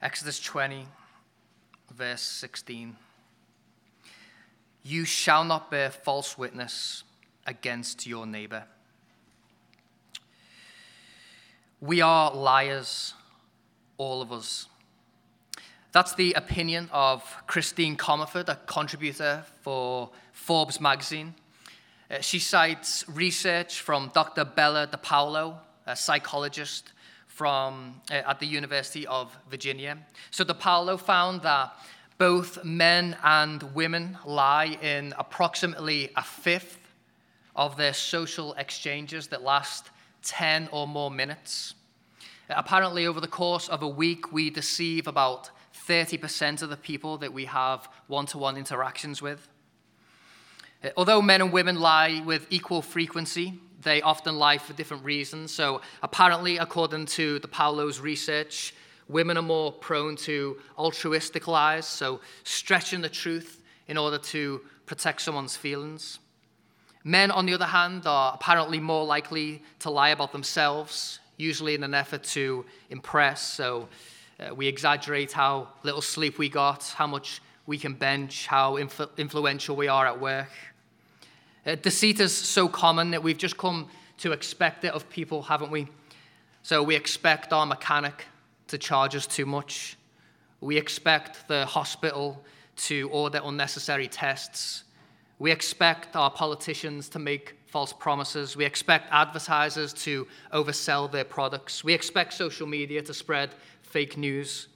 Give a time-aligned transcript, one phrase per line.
[0.00, 0.86] Exodus 20,
[1.92, 2.96] verse 16.
[4.84, 7.02] You shall not bear false witness
[7.48, 8.62] against your neighbor.
[11.80, 13.14] We are liars,
[13.96, 14.66] all of us.
[15.90, 21.34] That's the opinion of Christine Comaford, a contributor for Forbes magazine.
[22.08, 24.44] Uh, she cites research from Dr.
[24.44, 25.56] Bella DePaulo,
[25.86, 26.92] a psychologist
[27.38, 29.96] from, uh, at the University of Virginia.
[30.32, 31.72] So DePaulo found that
[32.18, 36.80] both men and women lie in approximately a fifth
[37.54, 39.90] of their social exchanges that last
[40.24, 41.74] 10 or more minutes.
[42.50, 45.50] Apparently, over the course of a week, we deceive about
[45.86, 49.48] 30% of the people that we have one to one interactions with.
[50.96, 55.52] Although men and women lie with equal frequency, they often lie for different reasons.
[55.52, 58.74] So, apparently, according to DePaulo's research,
[59.08, 65.22] women are more prone to altruistic lies, so stretching the truth in order to protect
[65.22, 66.18] someone's feelings.
[67.04, 71.84] Men, on the other hand, are apparently more likely to lie about themselves, usually in
[71.84, 73.40] an effort to impress.
[73.40, 73.88] So,
[74.40, 79.10] uh, we exaggerate how little sleep we got, how much we can bench, how influ-
[79.16, 80.50] influential we are at work.
[81.68, 85.70] Uh, deceit is so common that we've just come to expect it of people, haven't
[85.70, 85.86] we?
[86.62, 88.24] So we expect our mechanic
[88.68, 89.98] to charge us too much.
[90.62, 92.42] We expect the hospital
[92.88, 94.84] to order unnecessary tests.
[95.38, 98.56] We expect our politicians to make false promises.
[98.56, 101.84] We expect advertisers to oversell their products.
[101.84, 103.50] We expect social media to spread
[103.82, 104.68] fake news.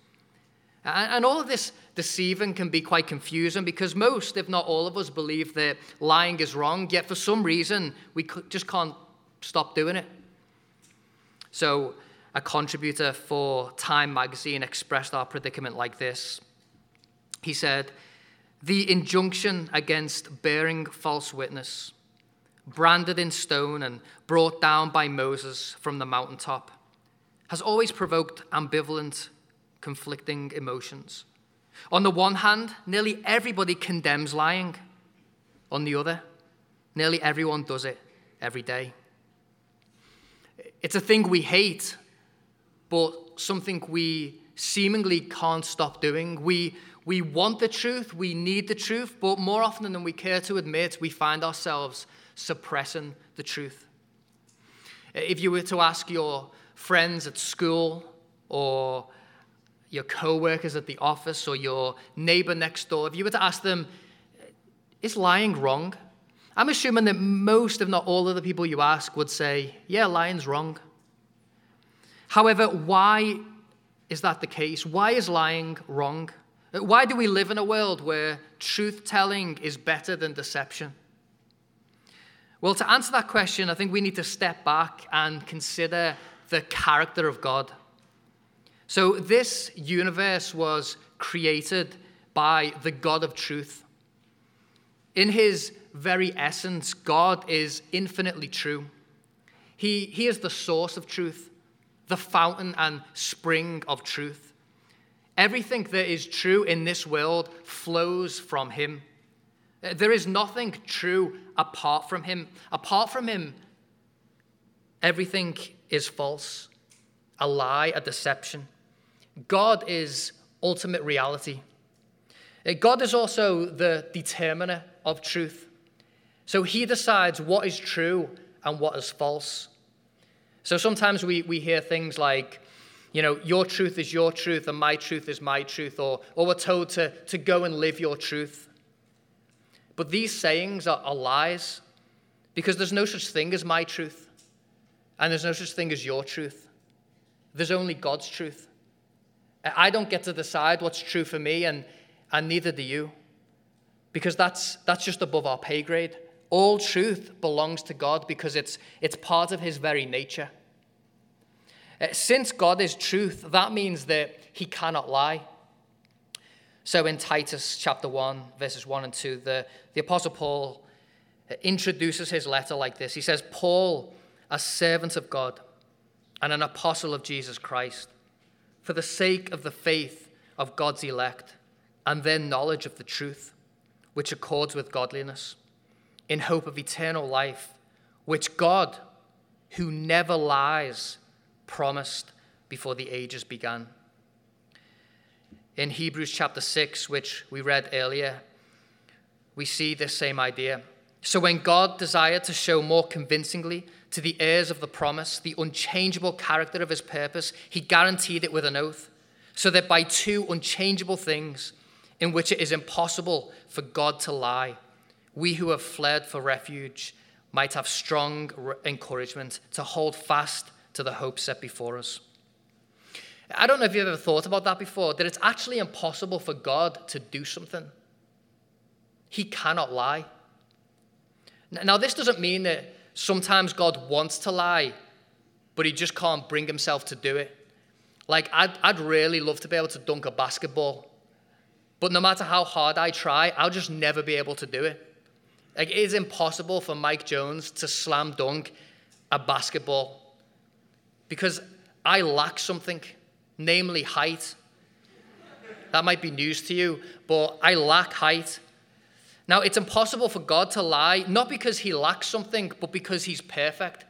[0.84, 4.96] And all of this deceiving can be quite confusing because most, if not all of
[4.96, 8.94] us, believe that lying is wrong, yet for some reason we just can't
[9.40, 10.06] stop doing it.
[11.50, 11.94] So,
[12.34, 16.40] a contributor for Time magazine expressed our predicament like this.
[17.42, 17.92] He said,
[18.62, 21.92] The injunction against bearing false witness,
[22.66, 26.70] branded in stone and brought down by Moses from the mountaintop,
[27.48, 29.28] has always provoked ambivalent,
[29.82, 31.24] conflicting emotions.
[31.90, 34.76] On the one hand, nearly everybody condemns lying.
[35.70, 36.22] On the other,
[36.94, 37.98] nearly everyone does it
[38.40, 38.94] every day.
[40.80, 41.96] It's a thing we hate,
[42.88, 46.42] but something we seemingly can't stop doing.
[46.42, 50.40] We, we want the truth, we need the truth, but more often than we care
[50.42, 53.86] to admit, we find ourselves suppressing the truth.
[55.14, 58.04] If you were to ask your friends at school
[58.48, 59.06] or
[59.92, 63.62] your co-workers at the office or your neighbor next door, if you were to ask
[63.62, 63.86] them,
[65.02, 65.94] is lying wrong?
[66.56, 70.06] I'm assuming that most, if not all, of the people you ask would say, yeah,
[70.06, 70.78] lying's wrong.
[72.28, 73.36] However, why
[74.08, 74.86] is that the case?
[74.86, 76.30] Why is lying wrong?
[76.72, 80.94] Why do we live in a world where truth telling is better than deception?
[82.62, 86.16] Well, to answer that question, I think we need to step back and consider
[86.48, 87.70] the character of God.
[88.94, 91.96] So, this universe was created
[92.34, 93.84] by the God of truth.
[95.14, 98.84] In his very essence, God is infinitely true.
[99.78, 101.48] He, he is the source of truth,
[102.08, 104.52] the fountain and spring of truth.
[105.38, 109.00] Everything that is true in this world flows from him.
[109.80, 112.46] There is nothing true apart from him.
[112.70, 113.54] Apart from him,
[115.02, 115.56] everything
[115.88, 116.68] is false,
[117.38, 118.68] a lie, a deception.
[119.48, 120.32] God is
[120.62, 121.60] ultimate reality.
[122.66, 125.68] Uh, God is also the determiner of truth.
[126.46, 128.28] So he decides what is true
[128.64, 129.68] and what is false.
[130.62, 132.60] So sometimes we, we hear things like,
[133.12, 136.46] you know, your truth is your truth and my truth is my truth, or, or
[136.46, 138.68] we're told to, to go and live your truth.
[139.96, 141.80] But these sayings are, are lies
[142.54, 144.30] because there's no such thing as my truth
[145.18, 146.68] and there's no such thing as your truth.
[147.54, 148.68] There's only God's truth.
[149.64, 151.84] I don't get to decide what's true for me, and,
[152.32, 153.12] and neither do you,
[154.12, 156.16] because that's, that's just above our pay grade.
[156.50, 160.50] All truth belongs to God because it's, it's part of His very nature.
[162.00, 165.42] Uh, since God is truth, that means that He cannot lie.
[166.84, 170.82] So in Titus chapter 1, verses 1 and 2, the, the Apostle Paul
[171.62, 174.12] introduces his letter like this He says, Paul,
[174.50, 175.60] a servant of God
[176.40, 178.08] and an apostle of Jesus Christ
[178.82, 181.54] for the sake of the faith of God's elect
[182.06, 183.52] and their knowledge of the truth,
[184.14, 185.56] which accords with godliness,
[186.28, 187.74] in hope of eternal life,
[188.24, 188.96] which God,
[189.70, 191.18] who never lies,
[191.66, 192.32] promised
[192.68, 193.86] before the ages began.
[195.76, 198.40] In Hebrews chapter 6, which we read earlier,
[199.54, 200.82] we see this same idea.
[201.22, 205.54] So when God desired to show more convincingly to the heirs of the promise the
[205.58, 209.10] unchangeable character of his purpose, he guaranteed it with an oath,
[209.54, 211.72] so that by two unchangeable things,
[212.20, 214.76] in which it is impossible for God to lie,
[215.34, 217.14] we who have fled for refuge
[217.50, 218.50] might have strong
[218.84, 222.20] encouragement to hold fast to the hope set before us.
[223.54, 226.54] I don't know if you've ever thought about that before, that it's actually impossible for
[226.54, 227.84] God to do something.
[229.28, 230.24] He cannot lie.
[231.70, 234.92] Now, this doesn't mean that sometimes God wants to lie,
[235.74, 237.56] but he just can't bring himself to do it.
[238.28, 241.08] Like, I'd, I'd really love to be able to dunk a basketball,
[242.00, 245.14] but no matter how hard I try, I'll just never be able to do it.
[245.76, 248.72] Like, it is impossible for Mike Jones to slam dunk
[249.30, 250.34] a basketball
[251.28, 251.60] because
[252.04, 253.00] I lack something,
[253.56, 254.54] namely height.
[255.92, 258.58] That might be news to you, but I lack height.
[259.48, 263.40] Now, it's impossible for God to lie, not because he lacks something, but because he's
[263.40, 264.04] perfect.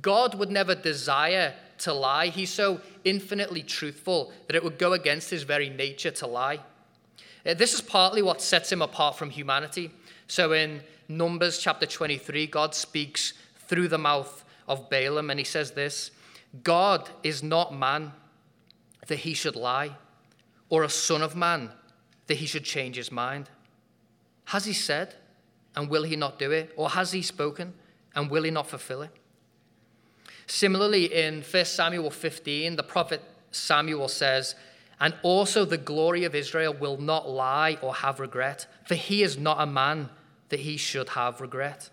[0.00, 2.28] God would never desire to lie.
[2.28, 6.60] He's so infinitely truthful that it would go against his very nature to lie.
[7.44, 9.90] Uh, this is partly what sets him apart from humanity.
[10.28, 13.32] So in Numbers chapter 23, God speaks
[13.66, 16.10] through the mouth of Balaam, and he says this
[16.62, 18.12] God is not man
[19.08, 19.96] that he should lie,
[20.68, 21.70] or a son of man
[22.26, 23.48] that he should change his mind.
[24.50, 25.14] Has he said,
[25.76, 26.72] and will he not do it?
[26.76, 27.72] Or has he spoken,
[28.16, 29.12] and will he not fulfill it?
[30.48, 34.56] Similarly, in 1 Samuel 15, the prophet Samuel says,
[34.98, 39.38] And also the glory of Israel will not lie or have regret, for he is
[39.38, 40.08] not a man
[40.48, 41.88] that he should have regret.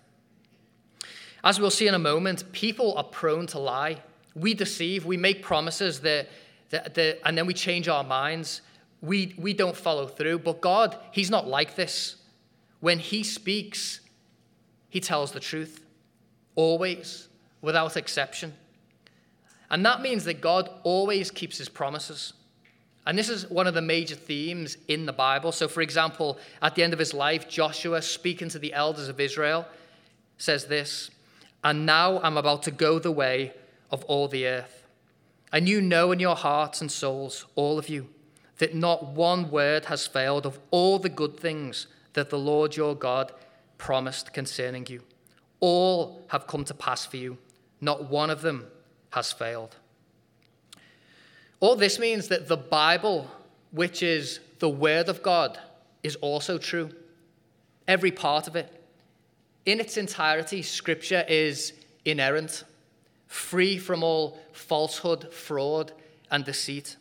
[1.44, 4.02] As we'll see in a moment, people are prone to lie.
[4.34, 6.28] We deceive, we make promises that,
[6.72, 8.64] that, that and then we change our minds.
[9.02, 10.40] We, we don't follow through.
[10.40, 12.16] But God, He's not like this.
[12.80, 14.02] When he speaks,
[14.90, 15.84] he tells the truth,
[16.56, 17.28] always,
[17.62, 18.54] without exception.
[19.70, 22.34] And that means that God always keeps his promises.
[23.06, 25.52] And this is one of the major themes in the Bible.
[25.52, 29.20] So, for example, at the end of his life, Joshua, speaking to the elders of
[29.20, 29.66] Israel,
[30.38, 31.10] says this
[31.64, 33.54] And now I'm about to go the way
[33.92, 34.84] of all the earth.
[35.52, 38.10] And you know in your hearts and souls, all of you,
[38.58, 42.96] that not one word has failed of all the good things that the Lord your
[42.96, 43.32] God
[43.78, 45.04] promised concerning you.
[45.60, 47.38] All have come to pass for you,
[47.80, 48.66] not one of them
[49.12, 49.76] has failed.
[51.60, 53.30] All this means that the Bible,
[53.70, 55.60] which is the Word of God,
[56.02, 56.90] is also true.
[57.88, 58.74] Every part of it.
[59.68, 61.74] In its entirety, Scripture is
[62.04, 62.64] inerrant,
[63.28, 65.92] free from all falsehood, fraud,
[66.32, 66.98] and deceit.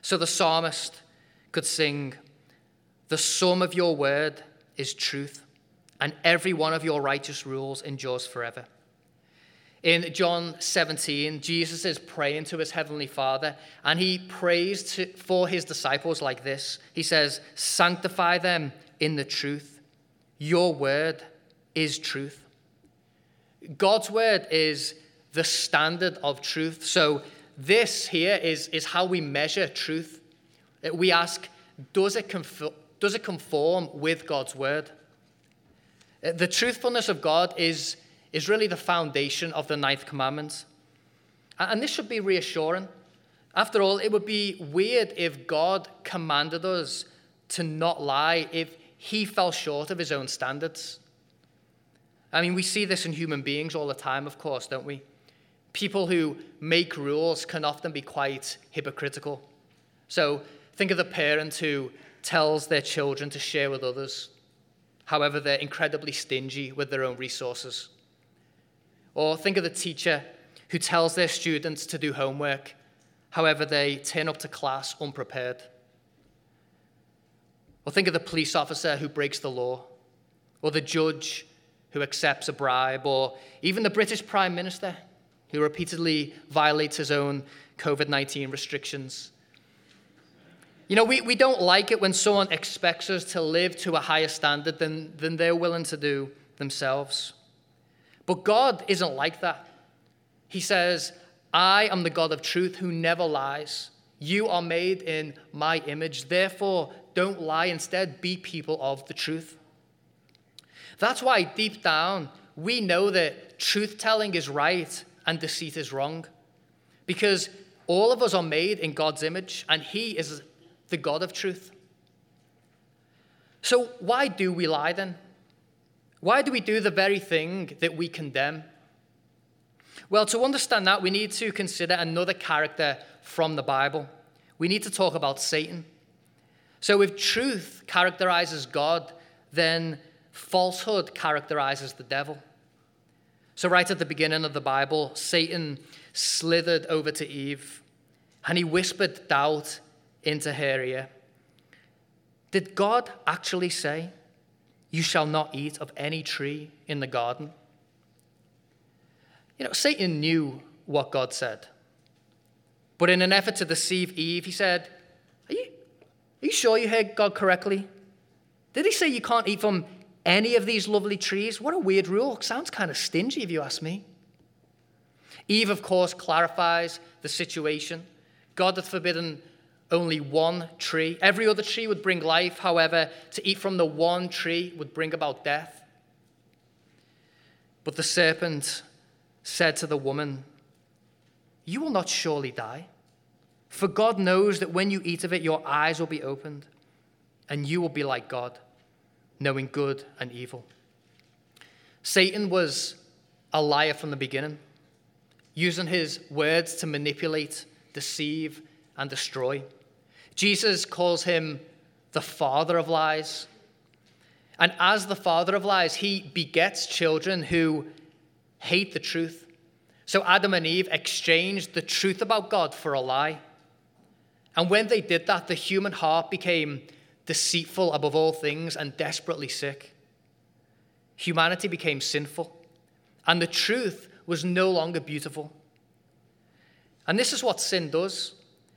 [0.00, 1.02] So the psalmist
[1.52, 2.14] could sing,
[3.08, 4.42] the sum of your word
[4.76, 5.44] is truth,
[6.00, 8.64] and every one of your righteous rules endures forever.
[9.82, 15.46] In John 17, Jesus is praying to his heavenly Father, and he prays to, for
[15.46, 19.80] his disciples like this He says, Sanctify them in the truth.
[20.38, 21.22] Your word
[21.74, 22.44] is truth.
[23.76, 24.94] God's word is
[25.32, 26.84] the standard of truth.
[26.84, 27.22] So,
[27.56, 30.20] this here is, is how we measure truth.
[30.94, 31.48] We ask,
[31.92, 34.90] does it, conform, does it conform with God's word?
[36.24, 37.96] Uh, the truthfulness of God is,
[38.32, 40.64] is really the foundation of the ninth commandment.
[41.58, 42.88] And this should be reassuring.
[43.54, 47.04] After all, it would be weird if God commanded us
[47.50, 51.00] to not lie if he fell short of his own standards.
[52.32, 55.02] I mean, we see this in human beings all the time, of course, don't we?
[55.72, 59.40] People who make rules can often be quite hypocritical.
[60.08, 60.42] So
[60.76, 61.90] think of the parent who
[62.22, 64.30] tells their children to share with others.
[65.04, 67.88] However, they're incredibly stingy with their own resources.
[69.14, 70.22] Or think of the teacher
[70.70, 72.74] who tells their students to do homework.
[73.30, 75.62] However, they turn up to class unprepared.
[77.86, 79.84] Or think of the police officer who breaks the law,
[80.60, 81.46] or the judge
[81.92, 84.94] who accepts a bribe, or even the British Prime Minister
[85.50, 87.42] who repeatedly violates his own
[87.78, 89.32] COVID 19 restrictions.
[90.88, 94.00] You know, we, we don't like it when someone expects us to live to a
[94.00, 97.34] higher standard than, than they're willing to do themselves.
[98.24, 99.68] But God isn't like that.
[100.48, 101.12] He says,
[101.52, 103.90] I am the God of truth who never lies.
[104.18, 106.28] You are made in my image.
[106.28, 107.66] Therefore, don't lie.
[107.66, 109.58] Instead, be people of the truth.
[110.98, 116.26] That's why, deep down, we know that truth telling is right and deceit is wrong.
[117.06, 117.50] Because
[117.86, 120.42] all of us are made in God's image, and He is
[120.88, 121.70] the God of truth.
[123.62, 125.16] So, why do we lie then?
[126.20, 128.64] Why do we do the very thing that we condemn?
[130.10, 134.08] Well, to understand that, we need to consider another character from the Bible.
[134.58, 135.84] We need to talk about Satan.
[136.80, 139.12] So, if truth characterizes God,
[139.52, 139.98] then
[140.30, 142.38] falsehood characterizes the devil.
[143.54, 145.78] So, right at the beginning of the Bible, Satan
[146.12, 147.82] slithered over to Eve
[148.46, 149.80] and he whispered doubt
[150.22, 151.08] into her ear.
[152.50, 154.10] Did God actually say,
[154.90, 157.52] You shall not eat of any tree in the garden?
[159.58, 161.66] You know, Satan knew what God said.
[162.96, 164.88] But in an effort to deceive Eve, he said,
[165.48, 165.66] Are you,
[166.42, 167.86] are you sure you heard God correctly?
[168.72, 169.84] Did he say you can't eat from
[170.24, 171.60] any of these lovely trees?
[171.60, 172.40] What a weird rule.
[172.40, 174.04] Sounds kind of stingy if you ask me.
[175.48, 178.06] Eve, of course, clarifies the situation.
[178.54, 179.40] God hath forbidden
[179.90, 181.18] only one tree.
[181.20, 182.58] Every other tree would bring life.
[182.58, 185.82] However, to eat from the one tree would bring about death.
[187.84, 188.82] But the serpent
[189.42, 190.44] said to the woman,
[191.64, 192.86] You will not surely die.
[193.68, 196.66] For God knows that when you eat of it, your eyes will be opened,
[197.48, 198.58] and you will be like God,
[199.40, 200.64] knowing good and evil.
[202.02, 202.94] Satan was
[203.52, 204.58] a liar from the beginning,
[205.54, 208.62] using his words to manipulate, deceive,
[208.96, 209.62] and destroy.
[210.38, 211.58] Jesus calls him
[212.12, 213.48] the father of lies.
[214.56, 217.86] And as the father of lies, he begets children who
[218.58, 219.46] hate the truth.
[220.06, 223.40] So Adam and Eve exchanged the truth about God for a lie.
[224.54, 226.82] And when they did that, the human heart became
[227.26, 229.92] deceitful above all things and desperately sick.
[231.16, 232.56] Humanity became sinful,
[233.26, 235.52] and the truth was no longer beautiful.
[237.08, 238.34] And this is what sin does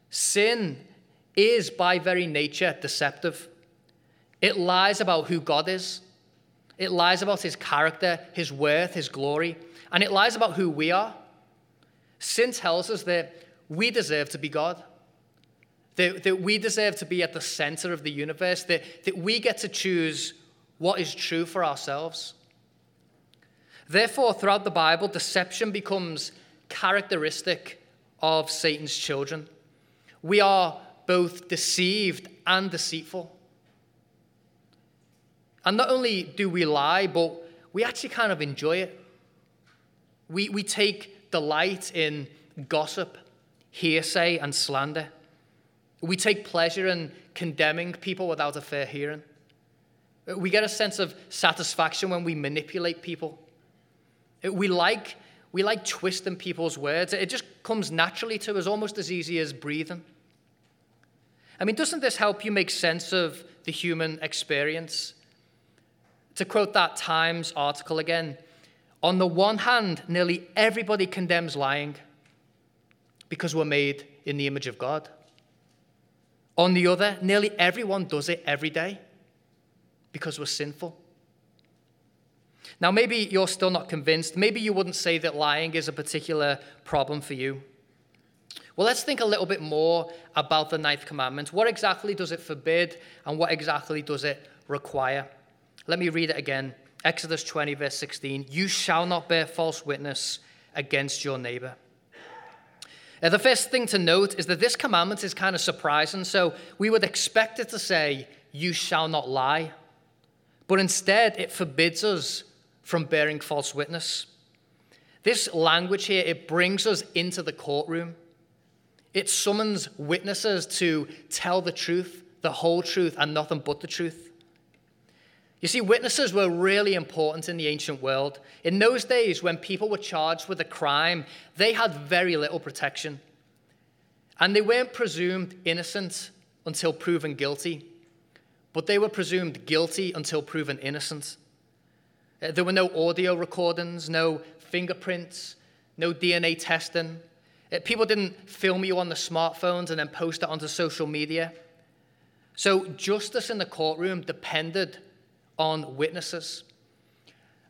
[0.09, 0.87] sin
[1.35, 3.47] is by very nature deceptive.
[4.41, 6.01] It lies about who God is,
[6.77, 9.57] it lies about his character, his worth, his glory,
[9.91, 11.13] and it lies about who we are.
[12.19, 13.35] Sin tells us that
[13.69, 14.83] we deserve to be God,
[15.95, 19.39] that, that we deserve to be at the center of the universe, that, that we
[19.39, 20.33] get to choose
[20.77, 22.33] what is true for ourselves.
[23.87, 26.31] Therefore, throughout the Bible, deception becomes
[26.69, 27.83] characteristic
[28.21, 29.47] of Satan's children.
[30.23, 30.79] We are
[31.11, 33.29] both deceived and deceitful.
[35.65, 37.29] And not only do we lie, but
[37.73, 38.97] we actually kind of enjoy it.
[40.29, 42.27] We, we take delight in
[42.69, 43.17] gossip,
[43.71, 45.09] hearsay, and slander.
[45.99, 49.21] We take pleasure in condemning people without a fair hearing.
[50.37, 53.37] We get a sense of satisfaction when we manipulate people.
[54.49, 55.17] We like,
[55.51, 57.11] we like twisting people's words.
[57.11, 60.05] It just comes naturally to us, almost as easy as breathing.
[61.61, 65.13] I mean, doesn't this help you make sense of the human experience?
[66.35, 68.39] To quote that Times article again,
[69.03, 71.97] on the one hand, nearly everybody condemns lying
[73.29, 75.07] because we're made in the image of God.
[76.57, 78.99] On the other, nearly everyone does it every day
[80.11, 80.97] because we're sinful.
[82.79, 84.35] Now, maybe you're still not convinced.
[84.35, 87.61] Maybe you wouldn't say that lying is a particular problem for you.
[88.81, 91.53] Well, let's think a little bit more about the ninth commandment.
[91.53, 92.97] What exactly does it forbid,
[93.27, 95.27] and what exactly does it require?
[95.85, 96.73] Let me read it again.
[97.05, 100.39] Exodus 20, verse 16 You shall not bear false witness
[100.73, 101.75] against your neighbor.
[103.21, 106.23] Now, the first thing to note is that this commandment is kind of surprising.
[106.23, 109.73] So we would expect it to say, You shall not lie.
[110.65, 112.45] But instead, it forbids us
[112.81, 114.25] from bearing false witness.
[115.21, 118.15] This language here, it brings us into the courtroom.
[119.13, 124.31] It summons witnesses to tell the truth, the whole truth, and nothing but the truth.
[125.61, 128.39] You see, witnesses were really important in the ancient world.
[128.63, 131.25] In those days, when people were charged with a crime,
[131.55, 133.19] they had very little protection.
[134.39, 136.31] And they weren't presumed innocent
[136.65, 137.85] until proven guilty,
[138.73, 141.37] but they were presumed guilty until proven innocent.
[142.41, 145.57] Uh, there were no audio recordings, no fingerprints,
[145.97, 147.19] no DNA testing.
[147.71, 151.53] Uh, people didn't film you on the smartphones and then post it onto social media.
[152.55, 154.97] So justice in the courtroom depended
[155.57, 156.63] on witnesses.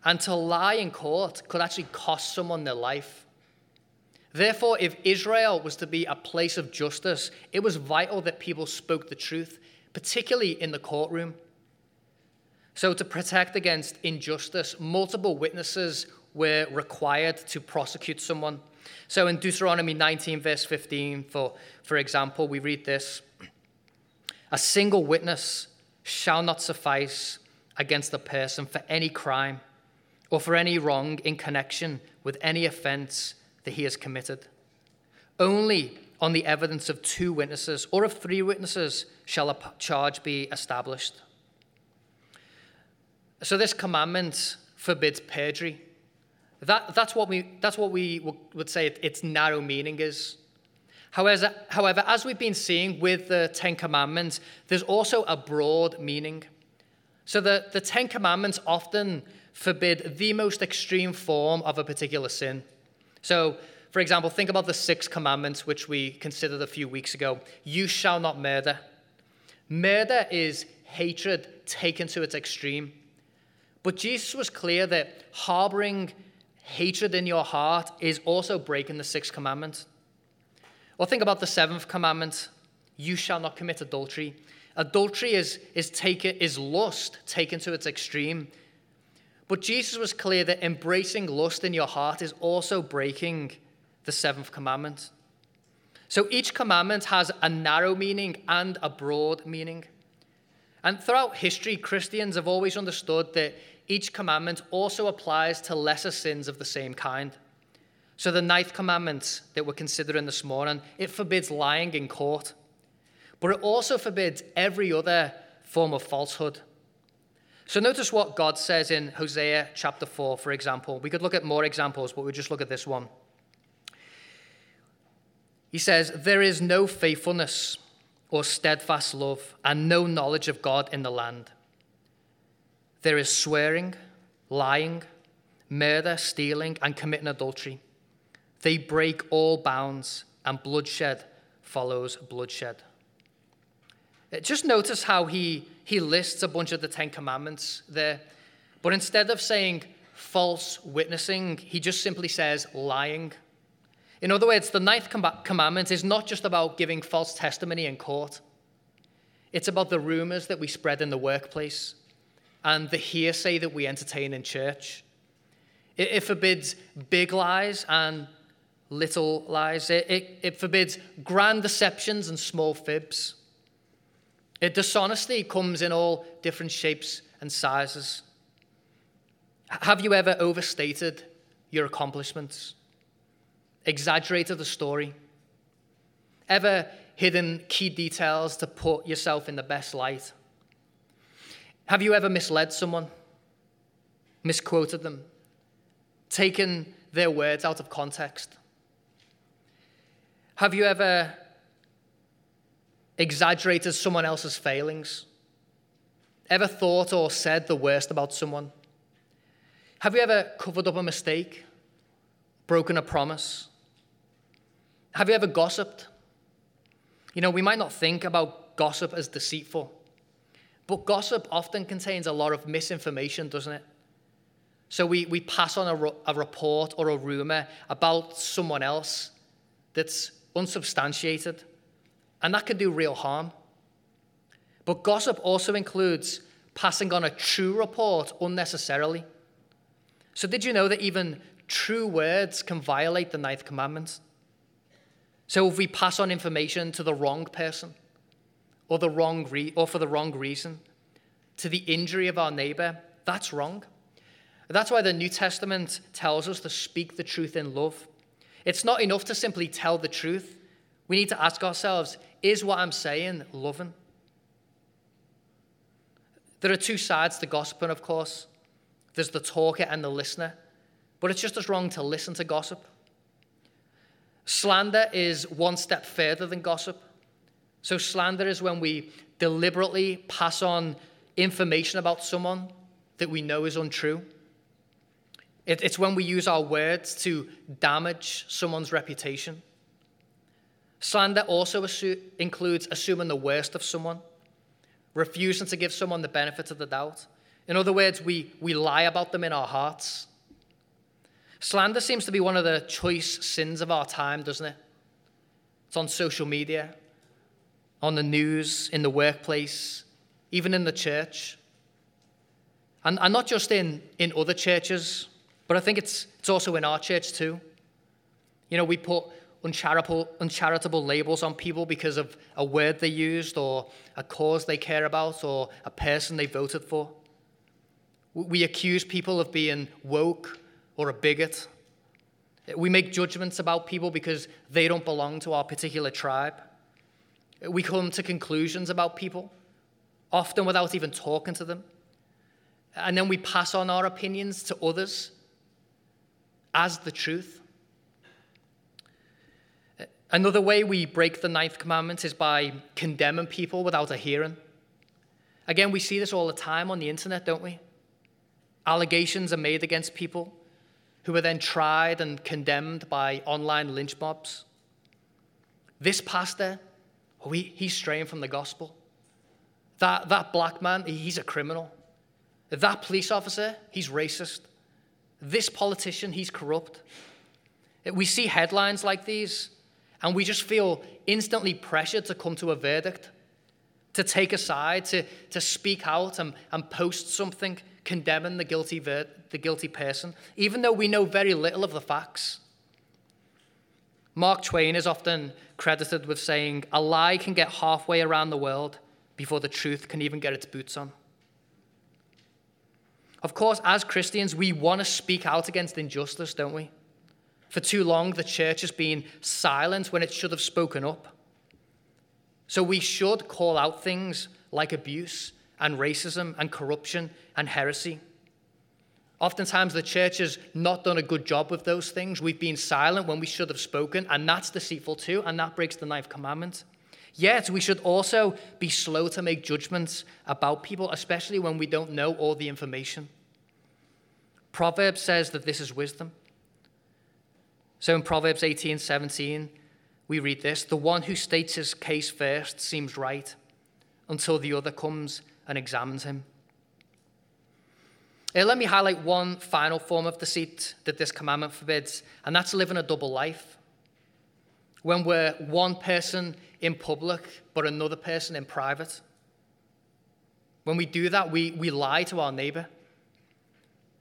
[0.04, 3.26] And to lie in court could actually cost someone their life.
[4.34, 8.66] Therefore, if Israel was to be a place of justice, it was vital that people
[8.66, 9.60] spoke the truth,
[9.94, 11.36] particularly in the courtroom.
[12.74, 18.62] So, to protect against injustice, multiple witnesses were required to prosecute someone.
[19.08, 23.22] So in Deuteronomy 19, verse 15, for, for example, we read this
[24.52, 25.68] A single witness
[26.04, 27.40] shall not suffice
[27.78, 29.62] against a person for any crime
[30.30, 34.48] or for any wrong in connection with any offense that he has committed.
[35.40, 40.44] Only on the evidence of two witnesses or of three witnesses shall a charge be
[40.52, 41.22] established.
[43.44, 45.82] So, this commandment forbids perjury.
[46.62, 48.22] That, that's, what we, that's what we
[48.54, 50.38] would say its narrow meaning is.
[51.12, 56.44] However, however, as we've been seeing with the Ten Commandments, there's also a broad meaning.
[57.26, 62.64] So the, the Ten Commandments often forbid the most extreme form of a particular sin.
[63.22, 63.58] So,
[63.92, 67.40] for example, think about the six commandments which we considered a few weeks ago.
[67.64, 68.80] You shall not murder.
[69.68, 72.94] Murder is hatred taken to its extreme.
[73.84, 76.12] But Jesus was clear that harboring
[76.72, 79.86] hatred in your heart is also breaking the sixth commandment.
[80.98, 82.50] Or think about the seventh commandment
[82.98, 84.36] you shall not commit adultery.
[84.76, 88.48] Adultery is, is, taken, is lust taken to its extreme.
[89.48, 93.52] But Jesus was clear that embracing lust in your heart is also breaking
[94.06, 95.10] the seventh commandment.
[96.08, 99.86] So each commandment has a narrow meaning and a broad meaning.
[100.84, 103.56] And throughout history, Christians have always understood that
[103.92, 107.36] each commandment also applies to lesser sins of the same kind.
[108.16, 112.54] So, the ninth commandment that we're considering this morning, it forbids lying in court,
[113.42, 115.34] but it also forbids every other
[115.64, 116.60] form of falsehood.
[117.66, 121.02] So, notice what God says in Hosea chapter 4, for example.
[121.02, 123.10] We could look at more examples, but we'll just look at this one.
[125.70, 127.78] He says, There is no faithfulness
[128.30, 131.52] or steadfast love and no knowledge of God in the land.
[133.02, 133.96] There is swearing,
[134.50, 135.04] lying,
[135.70, 137.80] murder, stealing, and committing adultery.
[138.62, 141.24] They break all bounds, and bloodshed
[141.62, 142.84] follows bloodshed.
[144.34, 148.20] Uh, just notice how he, he lists a bunch of the Ten Commandments there.
[148.82, 149.84] But instead of saying
[150.14, 153.34] false witnessing, he just simply says lying.
[154.22, 157.98] In other words, the ninth com- commandment is not just about giving false testimony in
[157.98, 158.42] court,
[159.52, 161.96] it's about the rumors that we spread in the workplace
[162.64, 165.04] and the hearsay that we entertain in church.
[165.98, 166.76] It, it forbids
[167.10, 168.28] big lies and
[168.90, 169.90] little lies.
[169.90, 173.36] It, it, it forbids grand deceptions and small fibs.
[174.60, 178.22] It, dishonesty comes in all different shapes and sizes.
[179.70, 181.24] Have you ever overstated
[181.72, 182.76] your accomplishments?
[183.86, 185.16] Exaggerated the story?
[186.48, 190.34] Ever hidden key details to put yourself in the best light?
[191.92, 193.08] Have you ever misled someone?
[194.46, 195.26] Misquoted them?
[196.30, 198.56] Taken their words out of context?
[200.56, 201.34] Have you ever
[203.18, 205.26] exaggerated someone else's failings?
[206.50, 208.72] Ever thought or said the worst about someone?
[210.00, 211.66] Have you ever covered up a mistake?
[212.68, 213.68] Broken a promise?
[215.14, 216.08] Have you ever gossiped?
[217.34, 219.92] You know, we might not think about gossip as deceitful,
[220.88, 223.84] but gossip often contains a lot of misinformation, doesn't it?
[224.90, 229.32] So we, we pass on a, a report or a rumor about someone else
[229.94, 231.64] that's unsubstantiated,
[232.42, 233.54] and that can do real harm.
[234.84, 236.42] But gossip also includes
[236.74, 239.24] passing on a true report unnecessarily.
[240.34, 244.20] So, did you know that even true words can violate the ninth commandment?
[245.48, 247.94] So, if we pass on information to the wrong person,
[248.92, 250.80] or, the wrong re- or for the wrong reason,
[251.56, 253.86] to the injury of our neighbor, that's wrong.
[254.68, 258.08] That's why the New Testament tells us to speak the truth in love.
[258.66, 260.58] It's not enough to simply tell the truth.
[261.08, 263.94] We need to ask ourselves is what I'm saying loving?
[266.60, 268.48] There are two sides to gossiping, of course
[269.14, 270.54] there's the talker and the listener,
[271.20, 272.84] but it's just as wrong to listen to gossip.
[274.46, 277.02] Slander is one step further than gossip.
[277.82, 280.96] So, slander is when we deliberately pass on
[281.36, 282.70] information about someone
[283.18, 284.22] that we know is untrue.
[285.66, 287.48] It, it's when we use our words to
[287.80, 289.62] damage someone's reputation.
[291.00, 294.20] Slander also assu- includes assuming the worst of someone,
[295.14, 297.26] refusing to give someone the benefit of the doubt.
[297.68, 300.28] In other words, we, we lie about them in our hearts.
[301.60, 304.76] Slander seems to be one of the choice sins of our time, doesn't it?
[305.88, 306.96] It's on social media,
[308.02, 310.04] on the news, in the workplace,
[310.52, 311.58] even in the church.
[313.04, 315.28] And, and not just in, in other churches,
[315.68, 317.60] but I think it's, it's also in our church too.
[318.70, 319.26] You know, we put
[319.64, 324.78] uncharitable, uncharitable labels on people because of a word they used or a cause they
[324.78, 327.10] care about or a person they voted for.
[328.34, 330.60] We accuse people of being woke
[330.96, 331.68] or a bigot.
[332.76, 336.62] We make judgments about people because they don't belong to our particular tribe.
[337.68, 339.52] We come to conclusions about people,
[340.32, 341.84] often without even talking to them.
[342.96, 345.32] And then we pass on our opinions to others
[346.74, 347.62] as the truth.
[350.32, 354.56] Another way we break the ninth commandment is by condemning people without a hearing.
[355.68, 357.80] Again, we see this all the time on the internet, don't we?
[358.88, 360.54] Allegations are made against people
[361.24, 364.66] who are then tried and condemned by online lynch mobs.
[366.00, 366.80] This pastor,
[367.46, 368.96] oh, he, he's straying from the gospel.
[370.00, 371.92] That, that black man, he's a criminal.
[372.70, 374.62] That police officer, he's racist.
[375.42, 377.02] This politician, he's corrupt.
[378.12, 379.70] We see headlines like these
[380.22, 383.30] and we just feel instantly pressured to come to a verdict,
[384.14, 389.00] to take a side, to, to speak out and, and post something condemning the guilty,
[389.00, 392.60] ver- the guilty person, even though we know very little of the facts.
[394.36, 399.00] Mark Twain is often credited with saying, A lie can get halfway around the world
[399.36, 401.12] before the truth can even get its boots on.
[403.44, 406.92] Of course, as Christians, we want to speak out against injustice, don't we?
[407.70, 411.28] For too long, the church has been silent when it should have spoken up.
[412.68, 418.20] So we should call out things like abuse and racism and corruption and heresy.
[419.42, 422.44] Oftentimes, the church has not done a good job with those things.
[422.44, 425.96] We've been silent when we should have spoken, and that's deceitful too, and that breaks
[425.96, 426.84] the ninth commandment.
[427.34, 432.12] Yet, we should also be slow to make judgments about people, especially when we don't
[432.12, 433.30] know all the information.
[434.72, 436.34] Proverbs says that this is wisdom.
[438.00, 439.70] So in Proverbs 18 17,
[440.28, 443.56] we read this The one who states his case first seems right
[444.30, 446.44] until the other comes and examines him.
[448.54, 452.98] Let me highlight one final form of deceit that this commandment forbids, and that's living
[452.98, 453.78] a double life.
[455.04, 459.22] When we're one person in public but another person in private.
[460.84, 462.88] When we do that, we, we lie to our neighbor.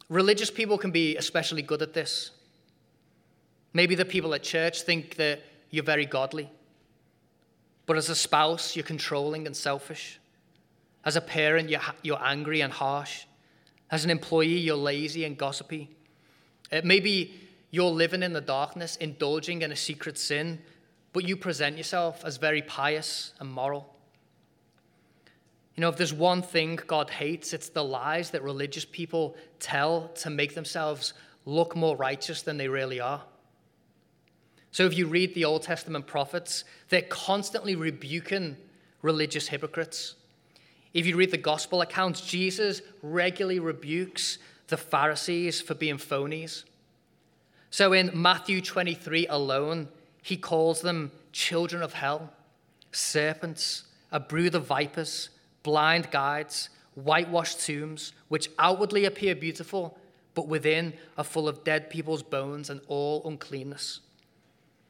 [0.08, 2.30] Religious people can be especially good at this.
[3.72, 5.40] Maybe the people at church think that
[5.70, 6.50] you're very godly.
[7.86, 10.20] But as a spouse, you're controlling and selfish.
[11.04, 13.24] As a parent, you're, you're angry and harsh.
[13.90, 15.90] As an employee, you're lazy and gossipy.
[16.72, 17.34] Uh, maybe
[17.70, 20.60] you're living in the darkness, indulging in a secret sin,
[21.12, 23.94] but you present yourself as very pious and moral.
[25.74, 30.08] You know, if there's one thing God hates, it's the lies that religious people tell
[30.16, 31.14] to make themselves
[31.46, 33.22] look more righteous than they really are.
[34.72, 38.56] So if you read the Old Testament prophets, they're constantly rebuking
[39.02, 40.14] religious hypocrites.
[40.92, 46.64] If you read the gospel accounts, Jesus regularly rebukes the Pharisees for being phonies.
[47.70, 49.88] So in Matthew 23 alone,
[50.22, 52.32] he calls them children of hell,
[52.90, 55.30] serpents, a brood of vipers,
[55.62, 59.96] blind guides, whitewashed tombs, which outwardly appear beautiful,
[60.34, 64.00] but within are full of dead people's bones and all uncleanness.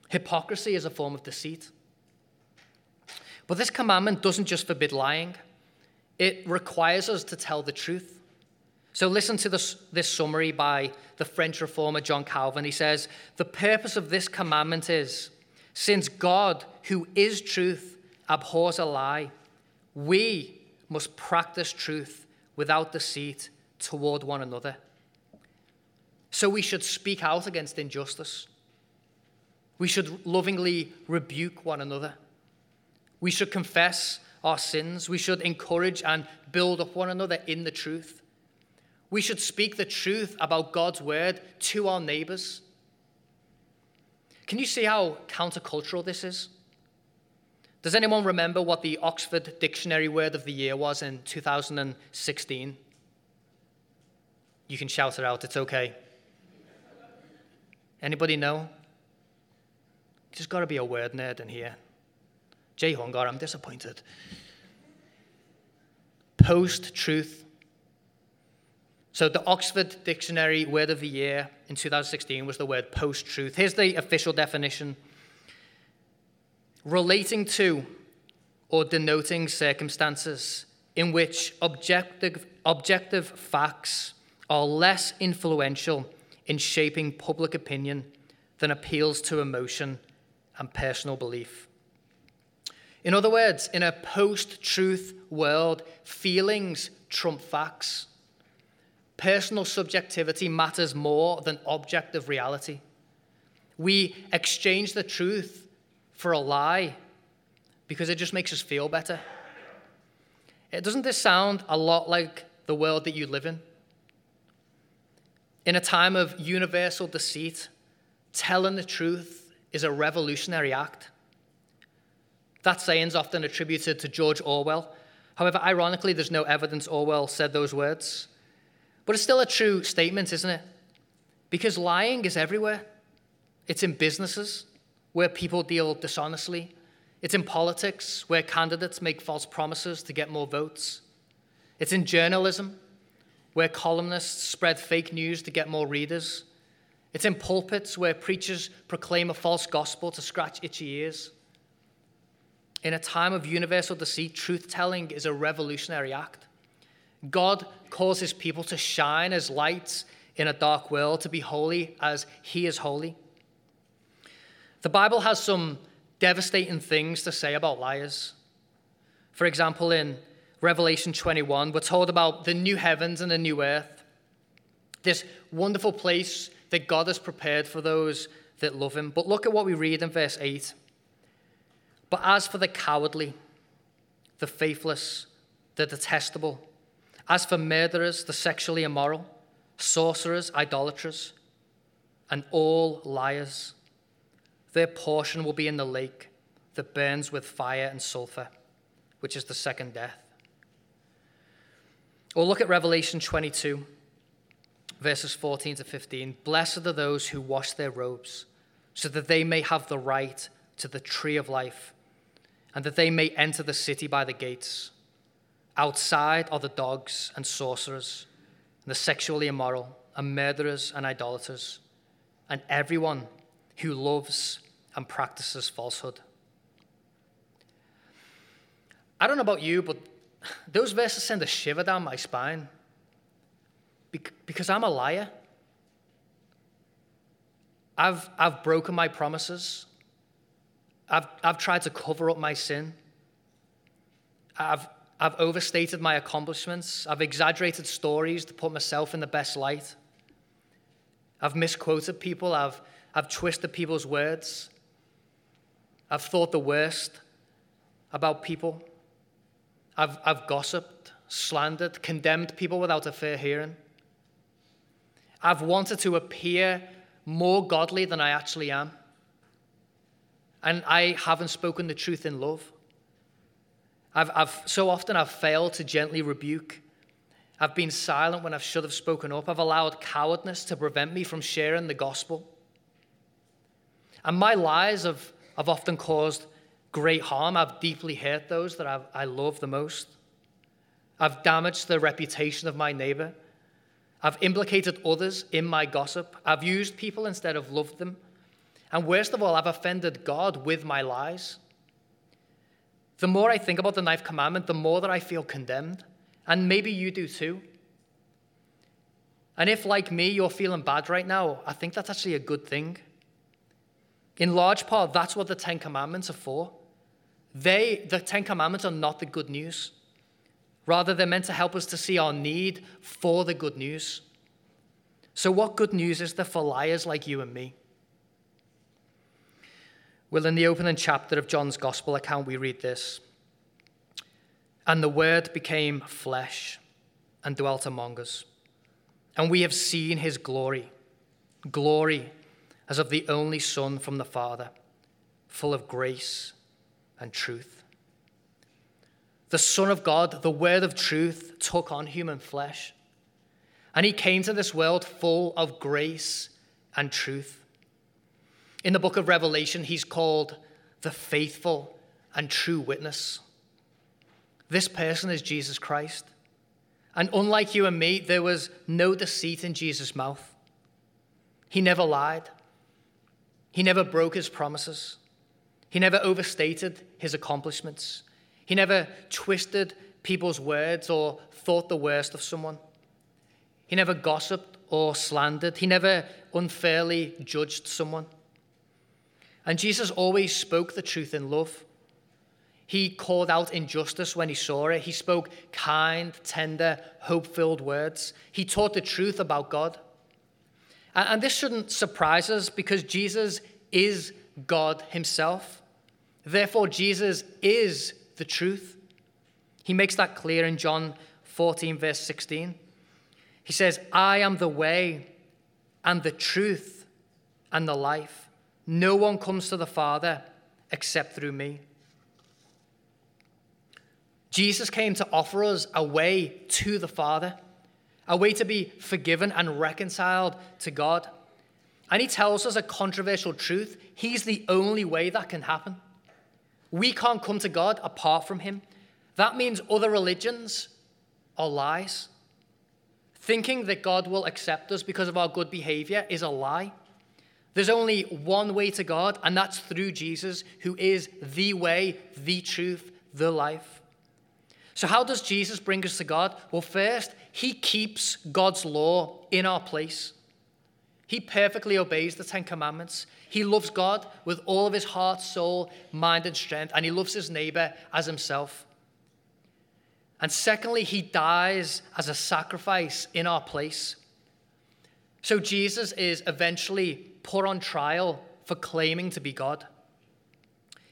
[0.08, 1.70] Hypocrisy is a form of deceit.
[3.46, 5.34] But this commandment doesn't just forbid lying,
[6.20, 8.20] it requires us to tell the truth.
[8.92, 12.62] So listen to this, this summary by the French reformer John Calvin.
[12.62, 15.30] He says, The purpose of this commandment is
[15.72, 17.96] since God, who is truth,
[18.28, 19.30] abhors a lie,
[19.94, 24.76] we must practice truth without deceit toward one another.
[26.30, 28.46] So we should speak out against injustice.
[29.78, 32.12] We should lovingly rebuke one another.
[33.22, 35.08] We should confess our sins.
[35.08, 38.22] We should encourage and build up one another in the truth.
[39.10, 42.60] We should speak the truth about God's word to our neighbors.
[44.46, 46.48] Can you see how countercultural this is?
[47.82, 52.76] Does anyone remember what the Oxford Dictionary word of the year was in 2016?
[54.68, 55.94] You can shout it out, it's okay.
[58.02, 58.68] Anybody know?
[60.32, 61.74] There's got to be a word nerd in here.
[62.80, 64.00] Jay Hungar, I'm disappointed.
[66.38, 67.44] Post truth.
[69.12, 73.56] So, the Oxford Dictionary word of the year in 2016 was the word post truth.
[73.56, 74.96] Here's the official definition
[76.86, 77.84] relating to
[78.70, 80.64] or denoting circumstances
[80.96, 84.14] in which objective, objective facts
[84.48, 86.08] are less influential
[86.46, 88.10] in shaping public opinion
[88.58, 89.98] than appeals to emotion
[90.56, 91.66] and personal belief.
[93.04, 98.06] In other words, in a post truth world, feelings trump facts.
[99.16, 102.80] Personal subjectivity matters more than objective reality.
[103.78, 105.66] We exchange the truth
[106.12, 106.94] for a lie
[107.86, 109.18] because it just makes us feel better.
[110.70, 113.58] It doesn't this sound a lot like the world that you live in?
[115.66, 117.68] In a time of universal deceit,
[118.32, 121.10] telling the truth is a revolutionary act.
[122.62, 124.94] That saying's often attributed to George Orwell.
[125.36, 128.28] However, ironically, there's no evidence Orwell said those words.
[129.06, 130.60] But it's still a true statement, isn't it?
[131.48, 132.82] Because lying is everywhere.
[133.66, 134.66] It's in businesses
[135.12, 136.74] where people deal dishonestly.
[137.22, 141.02] It's in politics where candidates make false promises to get more votes.
[141.78, 142.78] It's in journalism
[143.54, 146.44] where columnists spread fake news to get more readers.
[147.12, 151.30] It's in pulpits where preachers proclaim a false gospel to scratch itchy ears.
[152.82, 156.46] In a time of universal deceit, truth telling is a revolutionary act.
[157.30, 161.96] God calls his people to shine as lights in a dark world, to be holy
[162.00, 163.16] as he is holy.
[164.82, 165.78] The Bible has some
[166.18, 168.32] devastating things to say about liars.
[169.32, 170.16] For example, in
[170.62, 174.02] Revelation 21, we're told about the new heavens and the new earth,
[175.02, 178.28] this wonderful place that God has prepared for those
[178.60, 179.10] that love him.
[179.10, 180.72] But look at what we read in verse 8.
[182.10, 183.34] But as for the cowardly,
[184.40, 185.26] the faithless,
[185.76, 186.60] the detestable,
[187.28, 189.24] as for murderers, the sexually immoral,
[189.78, 191.32] sorcerers, idolaters,
[192.30, 193.74] and all liars,
[194.72, 196.28] their portion will be in the lake
[196.74, 198.48] that burns with fire and sulfur,
[199.20, 200.16] which is the second death.
[202.34, 203.84] Or look at Revelation 22,
[205.00, 206.36] verses 14 to 15.
[206.44, 208.46] Blessed are those who wash their robes,
[208.94, 211.92] so that they may have the right to the tree of life,
[212.74, 214.90] and that they may enter the city by the gates.
[215.76, 218.26] Outside are the dogs and sorcerers,
[218.84, 221.78] and the sexually immoral, and murderers and idolaters,
[222.48, 223.26] and everyone
[223.78, 224.60] who loves
[224.96, 226.20] and practices falsehood.
[229.20, 229.98] I don't know about you, but
[230.72, 232.68] those verses send a shiver down my spine
[234.46, 235.28] because I'm a liar.
[237.96, 239.86] I've, I've broken my promises.
[241.10, 242.94] I've, I've tried to cover up my sin.
[244.56, 244.86] I've,
[245.18, 247.06] I've overstated my accomplishments.
[247.06, 249.96] I've exaggerated stories to put myself in the best light.
[251.42, 252.54] I've misquoted people.
[252.54, 252.80] I've,
[253.14, 254.70] I've twisted people's words.
[256.10, 257.20] I've thought the worst
[258.12, 258.82] about people.
[259.96, 263.76] I've, I've gossiped, slandered, condemned people without a fair hearing.
[265.42, 266.82] I've wanted to appear
[267.24, 268.92] more godly than I actually am.
[270.62, 272.72] And I haven't spoken the truth in love.
[274.14, 276.80] I've, I've, so often I've failed to gently rebuke.
[277.58, 279.48] I've been silent when I should have spoken up.
[279.48, 282.48] I've allowed cowardness to prevent me from sharing the gospel.
[284.24, 286.46] And my lies have, have often caused
[286.92, 287.56] great harm.
[287.56, 290.08] I've deeply hurt those that I've, I love the most.
[291.18, 293.32] I've damaged the reputation of my neighbor.
[294.22, 296.36] I've implicated others in my gossip.
[296.44, 298.16] I've used people instead of loved them.
[298.92, 301.58] And worst of all, I've offended God with my lies.
[303.18, 306.04] The more I think about the ninth commandment, the more that I feel condemned.
[306.46, 307.60] And maybe you do too.
[309.56, 312.66] And if, like me, you're feeling bad right now, I think that's actually a good
[312.66, 312.96] thing.
[314.38, 316.72] In large part, that's what the Ten Commandments are for.
[317.54, 319.92] They, the Ten Commandments are not the good news.
[320.86, 324.22] Rather, they're meant to help us to see our need for the good news.
[325.34, 327.74] So, what good news is there for liars like you and me?
[330.32, 333.18] Well, in the opening chapter of John's Gospel account, we read this
[334.86, 336.78] And the Word became flesh
[337.42, 338.44] and dwelt among us.
[339.36, 340.92] And we have seen his glory,
[341.68, 342.30] glory
[342.88, 344.70] as of the only Son from the Father,
[345.48, 346.52] full of grace
[347.18, 347.82] and truth.
[349.48, 352.94] The Son of God, the Word of truth, took on human flesh.
[353.96, 356.50] And he came to this world full of grace
[356.94, 357.59] and truth.
[358.82, 360.56] In the book of Revelation, he's called
[361.02, 361.98] the faithful
[362.34, 363.40] and true witness.
[364.68, 366.24] This person is Jesus Christ.
[367.14, 370.54] And unlike you and me, there was no deceit in Jesus' mouth.
[371.68, 372.48] He never lied,
[373.72, 375.16] he never broke his promises.
[375.90, 378.22] He never overstated his accomplishments.
[378.64, 382.78] He never twisted people's words or thought the worst of someone.
[383.86, 385.78] He never gossiped or slandered.
[385.78, 388.26] He never unfairly judged someone.
[389.66, 391.84] And Jesus always spoke the truth in love.
[392.86, 395.02] He called out injustice when he saw it.
[395.02, 398.32] He spoke kind, tender, hope filled words.
[398.50, 399.98] He taught the truth about God.
[401.14, 403.60] And this shouldn't surprise us because Jesus
[403.92, 404.32] is
[404.66, 405.82] God himself.
[406.44, 408.96] Therefore, Jesus is the truth.
[409.84, 412.74] He makes that clear in John 14, verse 16.
[413.62, 415.26] He says, I am the way
[416.04, 417.06] and the truth
[417.70, 418.48] and the life.
[418.92, 420.42] No one comes to the Father
[420.90, 421.78] except through me.
[424.50, 427.54] Jesus came to offer us a way to the Father,
[428.26, 431.28] a way to be forgiven and reconciled to God.
[432.10, 433.96] And he tells us a controversial truth.
[434.12, 435.94] He's the only way that can happen.
[436.90, 438.82] We can't come to God apart from him.
[439.36, 440.88] That means other religions
[441.56, 442.26] are lies.
[443.36, 446.90] Thinking that God will accept us because of our good behavior is a lie.
[447.74, 452.60] There's only one way to God, and that's through Jesus, who is the way, the
[452.60, 454.00] truth, the life.
[454.94, 456.56] So, how does Jesus bring us to God?
[456.72, 460.32] Well, first, he keeps God's law in our place.
[461.26, 463.26] He perfectly obeys the Ten Commandments.
[463.48, 467.32] He loves God with all of his heart, soul, mind, and strength, and he loves
[467.32, 468.84] his neighbor as himself.
[470.40, 474.16] And secondly, he dies as a sacrifice in our place.
[475.42, 479.86] So Jesus is eventually put on trial for claiming to be God.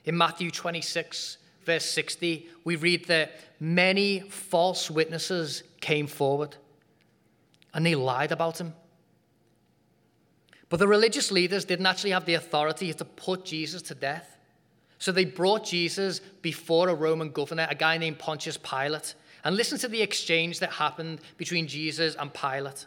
[0.05, 6.57] In Matthew 26, verse 60, we read that many false witnesses came forward
[7.75, 8.75] and they lied about him.
[10.69, 14.37] But the religious leaders didn't actually have the authority to put Jesus to death.
[14.99, 19.15] So they brought Jesus before a Roman governor, a guy named Pontius Pilate.
[19.45, 22.87] And listen to the exchange that happened between Jesus and Pilate.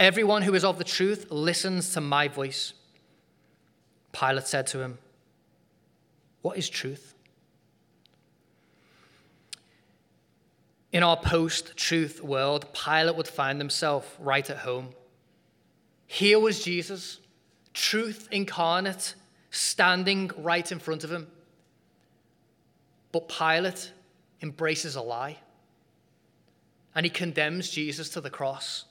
[0.00, 2.72] Everyone who is of the truth listens to my voice.
[4.12, 4.96] Pilate said to him,
[6.40, 7.12] What is truth?
[10.90, 14.88] In our post truth world, Pilate would find himself right at home.
[16.06, 17.18] Here was Jesus,
[17.74, 19.14] truth incarnate,
[19.50, 21.26] standing right in front of him.
[23.12, 23.92] But Pilate
[24.40, 25.36] embraces a lie
[26.94, 28.86] and he condemns Jesus to the cross.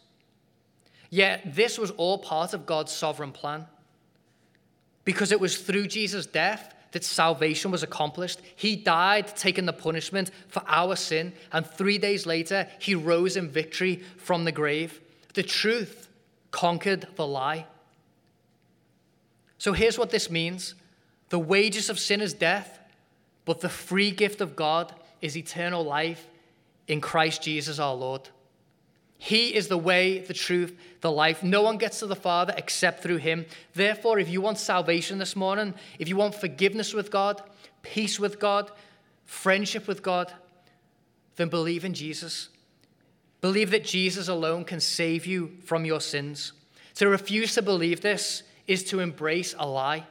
[1.09, 3.65] Yet this was all part of God's sovereign plan
[5.05, 8.41] because it was through Jesus' death that salvation was accomplished.
[8.55, 13.49] He died, taking the punishment for our sin, and three days later, he rose in
[13.49, 14.99] victory from the grave.
[15.33, 16.09] The truth
[16.51, 17.65] conquered the lie.
[19.57, 20.75] So here's what this means
[21.29, 22.79] the wages of sin is death,
[23.45, 26.27] but the free gift of God is eternal life
[26.87, 28.29] in Christ Jesus our Lord.
[29.21, 31.43] He is the way, the truth, the life.
[31.43, 33.45] No one gets to the Father except through Him.
[33.73, 37.43] Therefore, if you want salvation this morning, if you want forgiveness with God,
[37.81, 38.71] peace with God,
[39.25, 40.33] friendship with God,
[41.35, 42.47] then believe in Jesus.
[43.41, 46.53] Believe that Jesus alone can save you from your sins.
[46.95, 50.07] To refuse to believe this is to embrace a lie,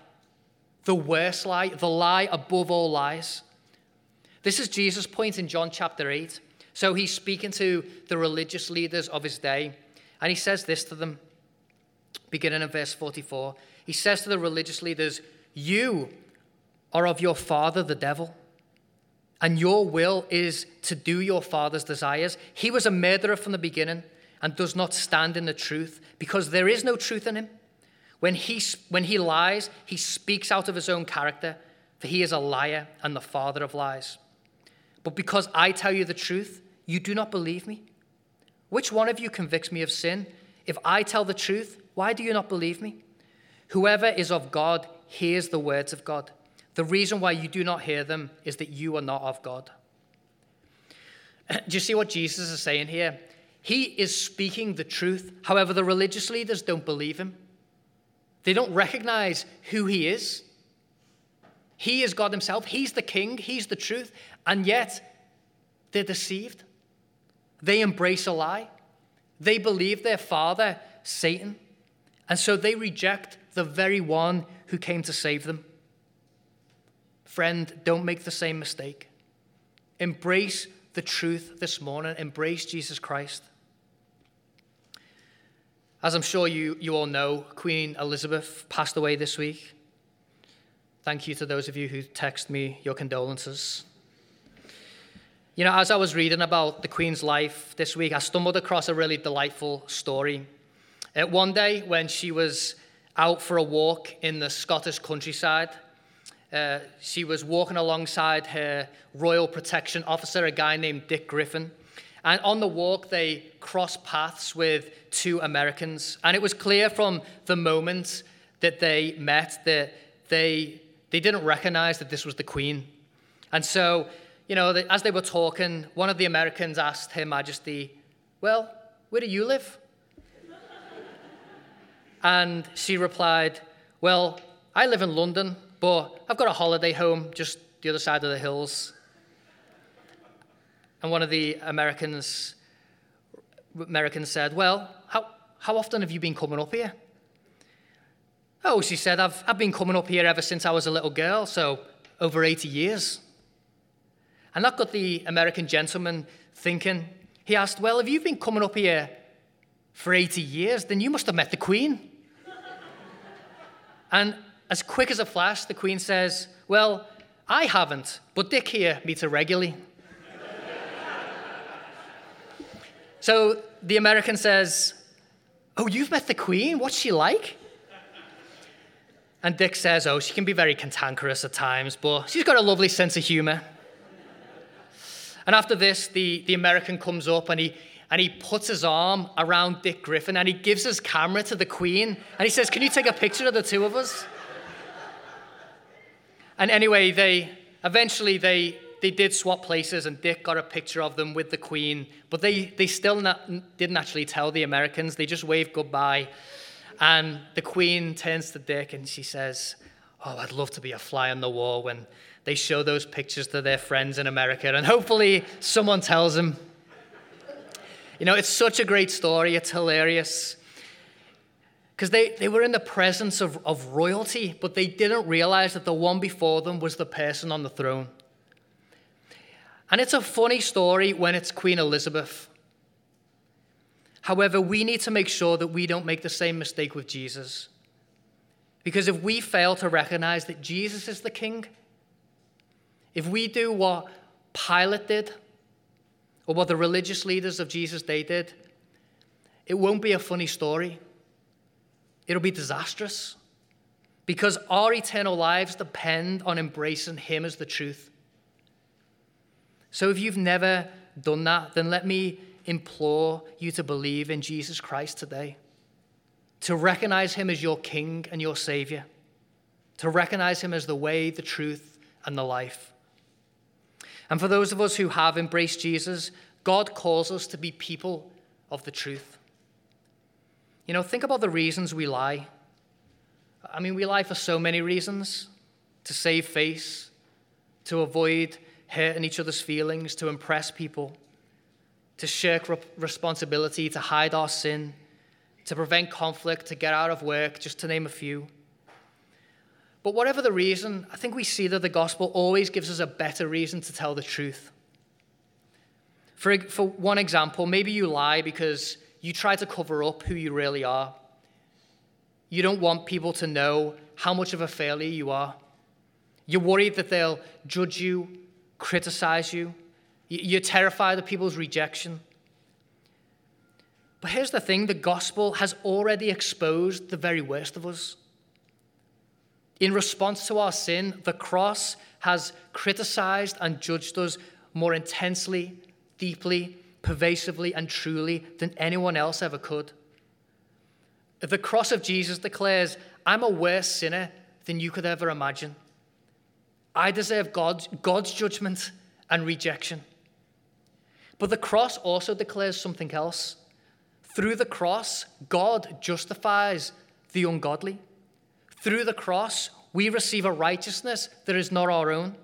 [0.84, 3.40] the worst lie, the lie above all lies.
[4.42, 6.40] This is Jesus' point in John chapter 8.
[6.78, 9.72] So he's speaking to the religious leaders of his day,
[10.20, 11.18] and he says this to them,
[12.30, 13.56] beginning in verse 44.
[13.84, 15.20] He says to the religious leaders,
[15.54, 16.08] You
[16.92, 18.32] are of your father, the devil
[19.40, 22.36] and your will is to do your father's desires.
[22.54, 24.02] He was a murderer from the beginning
[24.42, 27.48] and does not stand in the truth because there is no truth in him.
[28.20, 31.56] When he, when he lies, he speaks out of his own character,
[32.00, 34.18] for he is a liar and the father of lies.
[35.04, 37.82] But because I tell you the truth, you do not believe me.
[38.70, 40.26] Which one of you convicts me of sin?
[40.64, 43.04] If I tell the truth, why do you not believe me?
[43.68, 46.30] Whoever is of God hears the words of God.
[46.76, 49.70] The reason why you do not hear them is that you are not of God.
[51.50, 53.18] Do you see what Jesus is saying here?
[53.60, 55.32] He is speaking the truth.
[55.42, 57.34] However, the religious leaders don't believe him.
[58.44, 60.42] They don't recognize who he is.
[61.76, 62.64] He is God himself.
[62.64, 63.36] He's the king.
[63.36, 64.12] He's the truth.
[64.46, 65.20] And yet,
[65.92, 66.64] they're deceived.
[67.62, 68.68] They embrace a lie.
[69.40, 71.56] They believe their father, Satan.
[72.28, 75.64] And so they reject the very one who came to save them.
[77.24, 79.08] Friend, don't make the same mistake.
[80.00, 82.14] Embrace the truth this morning.
[82.18, 83.42] Embrace Jesus Christ.
[86.02, 89.74] As I'm sure you, you all know, Queen Elizabeth passed away this week.
[91.02, 93.84] Thank you to those of you who text me your condolences.
[95.58, 98.88] You know, as I was reading about the Queen's life this week, I stumbled across
[98.88, 100.46] a really delightful story.
[101.16, 102.76] Uh, one day, when she was
[103.16, 105.70] out for a walk in the Scottish countryside,
[106.52, 111.72] uh, she was walking alongside her royal protection officer, a guy named Dick Griffin.
[112.22, 116.18] And on the walk, they crossed paths with two Americans.
[116.22, 118.22] And it was clear from the moment
[118.60, 119.92] that they met that
[120.28, 120.80] they,
[121.10, 122.86] they didn't recognize that this was the Queen.
[123.50, 124.06] And so
[124.48, 127.92] you know, as they were talking, one of the Americans asked Her Majesty,
[128.40, 128.72] Well,
[129.10, 129.78] where do you live?
[132.22, 133.60] and she replied,
[134.00, 134.40] Well,
[134.74, 138.30] I live in London, but I've got a holiday home just the other side of
[138.30, 138.94] the hills.
[141.02, 142.54] And one of the Americans,
[143.78, 145.26] Americans said, Well, how,
[145.58, 146.94] how often have you been coming up here?
[148.64, 151.10] Oh, she said, I've, I've been coming up here ever since I was a little
[151.10, 151.80] girl, so
[152.18, 153.20] over 80 years.
[154.54, 157.08] And that got the American gentleman thinking.
[157.44, 159.10] He asked, Well, if you've been coming up here
[159.92, 162.10] for 80 years, then you must have met the Queen.
[164.12, 164.34] and
[164.70, 167.06] as quick as a flash, the Queen says, Well,
[167.48, 169.74] I haven't, but Dick here meets her regularly.
[173.20, 174.94] so the American says,
[175.76, 176.78] Oh, you've met the Queen?
[176.78, 177.56] What's she like?
[179.42, 182.60] And Dick says, Oh, she can be very cantankerous at times, but she's got a
[182.60, 183.62] lovely sense of humor.
[185.48, 187.74] And after this, the, the American comes up and he,
[188.10, 191.64] and he puts his arm around Dick Griffin and he gives his camera to the
[191.64, 194.26] Queen and he says, Can you take a picture of the two of us?
[196.58, 197.48] And anyway, they
[197.82, 201.56] eventually they, they did swap places and Dick got a picture of them with the
[201.56, 205.16] Queen, but they, they still not, didn't actually tell the Americans.
[205.16, 206.28] They just waved goodbye.
[207.00, 209.76] And the Queen turns to Dick and she says,
[210.26, 212.06] Oh, I'd love to be a fly on the wall when
[212.48, 216.56] they show those pictures to their friends in America, and hopefully someone tells them.
[218.18, 220.56] You know, it's such a great story, it's hilarious.
[221.94, 225.84] Because they, they were in the presence of, of royalty, but they didn't realize that
[225.84, 228.08] the one before them was the person on the throne.
[229.90, 232.48] And it's a funny story when it's Queen Elizabeth.
[234.22, 237.68] However, we need to make sure that we don't make the same mistake with Jesus.
[238.84, 241.66] Because if we fail to recognize that Jesus is the king,
[243.14, 244.06] if we do what
[244.52, 245.32] Pilate did,
[246.46, 248.52] or what the religious leaders of Jesus' day did,
[249.66, 250.98] it won't be a funny story.
[252.26, 253.36] It'll be disastrous.
[254.24, 258.10] Because our eternal lives depend on embracing Him as the truth.
[259.90, 260.88] So if you've never
[261.20, 265.56] done that, then let me implore you to believe in Jesus Christ today,
[266.60, 269.04] to recognize Him as your King and your Savior,
[269.98, 272.92] to recognize Him as the way, the truth, and the life.
[274.30, 276.30] And for those of us who have embraced Jesus,
[276.64, 278.30] God calls us to be people
[278.70, 279.38] of the truth.
[280.86, 282.46] You know, think about the reasons we lie.
[283.70, 285.48] I mean, we lie for so many reasons
[286.04, 287.10] to save face,
[287.84, 288.56] to avoid
[288.86, 291.16] hurting each other's feelings, to impress people,
[292.16, 294.94] to shirk responsibility, to hide our sin,
[295.66, 298.46] to prevent conflict, to get out of work, just to name a few.
[300.02, 303.06] But whatever the reason, I think we see that the gospel always gives us a
[303.06, 304.70] better reason to tell the truth.
[306.36, 310.52] For, for one example, maybe you lie because you try to cover up who you
[310.52, 311.14] really are.
[312.48, 315.54] You don't want people to know how much of a failure you are.
[316.46, 318.28] You're worried that they'll judge you,
[318.78, 319.74] criticize you.
[320.28, 322.20] You're terrified of people's rejection.
[324.20, 328.16] But here's the thing the gospel has already exposed the very worst of us.
[329.80, 334.38] In response to our sin, the cross has criticized and judged us
[334.74, 335.78] more intensely,
[336.18, 339.92] deeply, pervasively, and truly than anyone else ever could.
[341.40, 344.30] The cross of Jesus declares, I'm a worse sinner
[344.64, 345.76] than you could ever imagine.
[346.94, 348.90] I deserve God's, God's judgment
[349.30, 350.02] and rejection.
[351.38, 353.56] But the cross also declares something else.
[354.34, 356.92] Through the cross, God justifies
[357.32, 357.98] the ungodly.
[358.80, 362.34] Through the cross, we receive a righteousness that is not our own.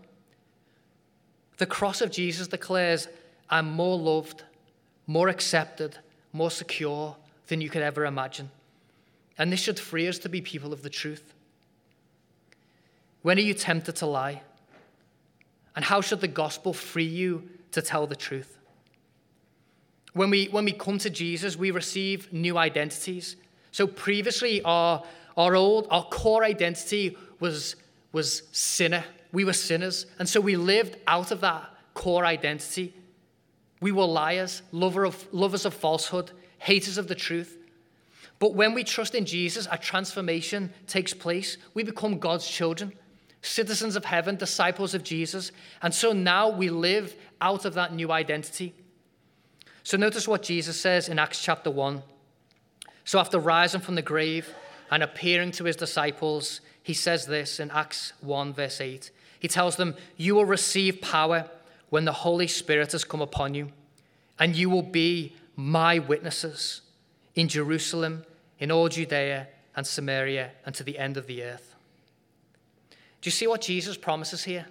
[1.58, 3.08] The cross of Jesus declares,
[3.48, 4.42] I'm more loved,
[5.06, 5.98] more accepted,
[6.32, 7.16] more secure
[7.46, 8.50] than you could ever imagine.
[9.38, 11.32] And this should free us to be people of the truth.
[13.22, 14.42] When are you tempted to lie?
[15.76, 18.58] And how should the gospel free you to tell the truth?
[20.12, 23.36] When we, when we come to Jesus, we receive new identities.
[23.72, 25.02] So previously, our,
[25.36, 27.76] our old, our core identity was,
[28.12, 29.04] was sinner.
[29.32, 30.06] We were sinners.
[30.18, 32.94] And so we lived out of that core identity.
[33.80, 37.58] We were liars, lover of, lovers of falsehood, haters of the truth.
[38.38, 41.56] But when we trust in Jesus, a transformation takes place.
[41.72, 42.92] We become God's children,
[43.42, 45.52] citizens of heaven, disciples of Jesus.
[45.82, 48.74] And so now we live out of that new identity.
[49.82, 52.02] So notice what Jesus says in Acts chapter 1.
[53.04, 54.54] So after rising from the grave
[54.94, 59.10] and appearing to his disciples, he says this in Acts 1, verse 8.
[59.40, 61.50] He tells them, You will receive power
[61.90, 63.72] when the Holy Spirit has come upon you,
[64.38, 66.82] and you will be my witnesses
[67.34, 68.24] in Jerusalem,
[68.60, 71.74] in all Judea and Samaria, and to the end of the earth.
[73.20, 74.66] Do you see what Jesus promises here?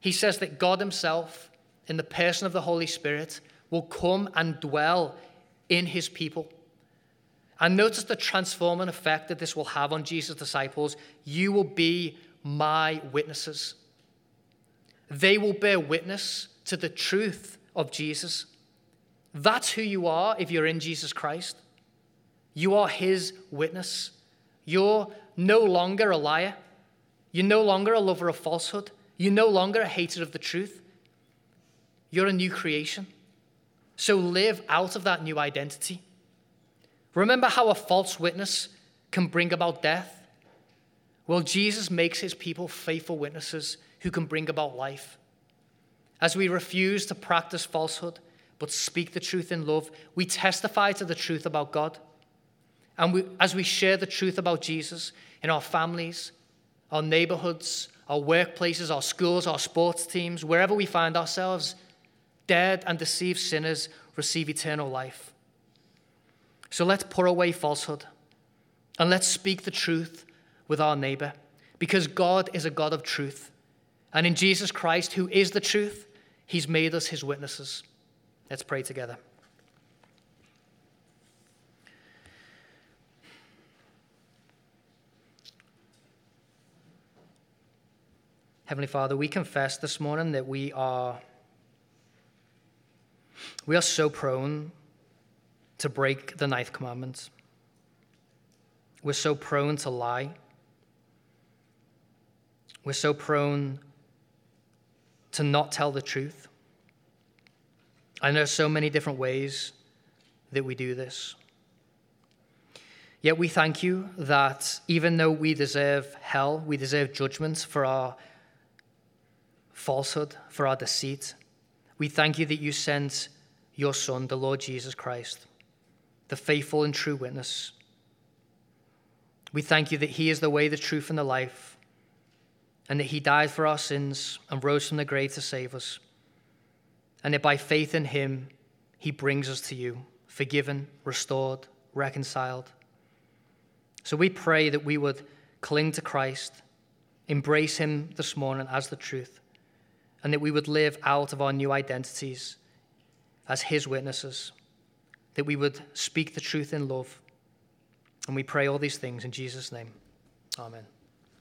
[0.00, 1.50] He says that God Himself,
[1.86, 5.16] in the person of the Holy Spirit, will come and dwell
[5.68, 6.48] in his people.
[7.60, 10.96] And notice the transforming effect that this will have on Jesus' disciples.
[11.24, 13.74] You will be my witnesses.
[15.10, 18.46] They will bear witness to the truth of Jesus.
[19.34, 21.56] That's who you are if you're in Jesus Christ.
[22.54, 24.10] You are his witness.
[24.64, 26.54] You're no longer a liar.
[27.32, 28.90] You're no longer a lover of falsehood.
[29.16, 30.80] You're no longer a hater of the truth.
[32.10, 33.06] You're a new creation.
[33.96, 36.02] So live out of that new identity.
[37.14, 38.68] Remember how a false witness
[39.10, 40.14] can bring about death?
[41.26, 45.18] Well, Jesus makes his people faithful witnesses who can bring about life.
[46.20, 48.18] As we refuse to practice falsehood
[48.58, 51.98] but speak the truth in love, we testify to the truth about God.
[52.96, 56.32] And we, as we share the truth about Jesus in our families,
[56.90, 61.76] our neighborhoods, our workplaces, our schools, our sports teams, wherever we find ourselves,
[62.46, 65.32] dead and deceived sinners receive eternal life.
[66.70, 68.04] So let's put away falsehood
[68.98, 70.24] and let's speak the truth
[70.66, 71.32] with our neighbor
[71.78, 73.50] because God is a God of truth.
[74.12, 76.06] And in Jesus Christ, who is the truth,
[76.46, 77.82] he's made us his witnesses.
[78.50, 79.18] Let's pray together.
[88.64, 91.18] Heavenly Father, we confess this morning that we are
[93.64, 94.72] we are so prone
[95.78, 97.30] to break the ninth commandment.
[99.02, 100.34] We're so prone to lie.
[102.84, 103.78] We're so prone
[105.32, 106.48] to not tell the truth.
[108.20, 109.72] There are so many different ways
[110.52, 111.34] that we do this.
[113.20, 118.16] Yet we thank you that even though we deserve hell, we deserve judgment for our
[119.72, 121.34] falsehood, for our deceit,
[121.98, 123.28] we thank you that you sent
[123.74, 125.46] your Son, the Lord Jesus Christ,
[126.28, 127.72] the faithful and true witness.
[129.52, 131.76] We thank you that He is the way, the truth, and the life,
[132.88, 135.98] and that He died for our sins and rose from the grave to save us,
[137.24, 138.48] and that by faith in Him,
[138.98, 142.70] He brings us to you, forgiven, restored, reconciled.
[144.04, 145.22] So we pray that we would
[145.60, 146.52] cling to Christ,
[147.26, 149.40] embrace Him this morning as the truth,
[150.22, 152.56] and that we would live out of our new identities
[153.48, 154.52] as his witnesses,
[155.34, 157.20] that we would speak the truth in love.
[158.26, 159.92] And we pray all these things in Jesus' name.
[160.58, 160.84] Amen.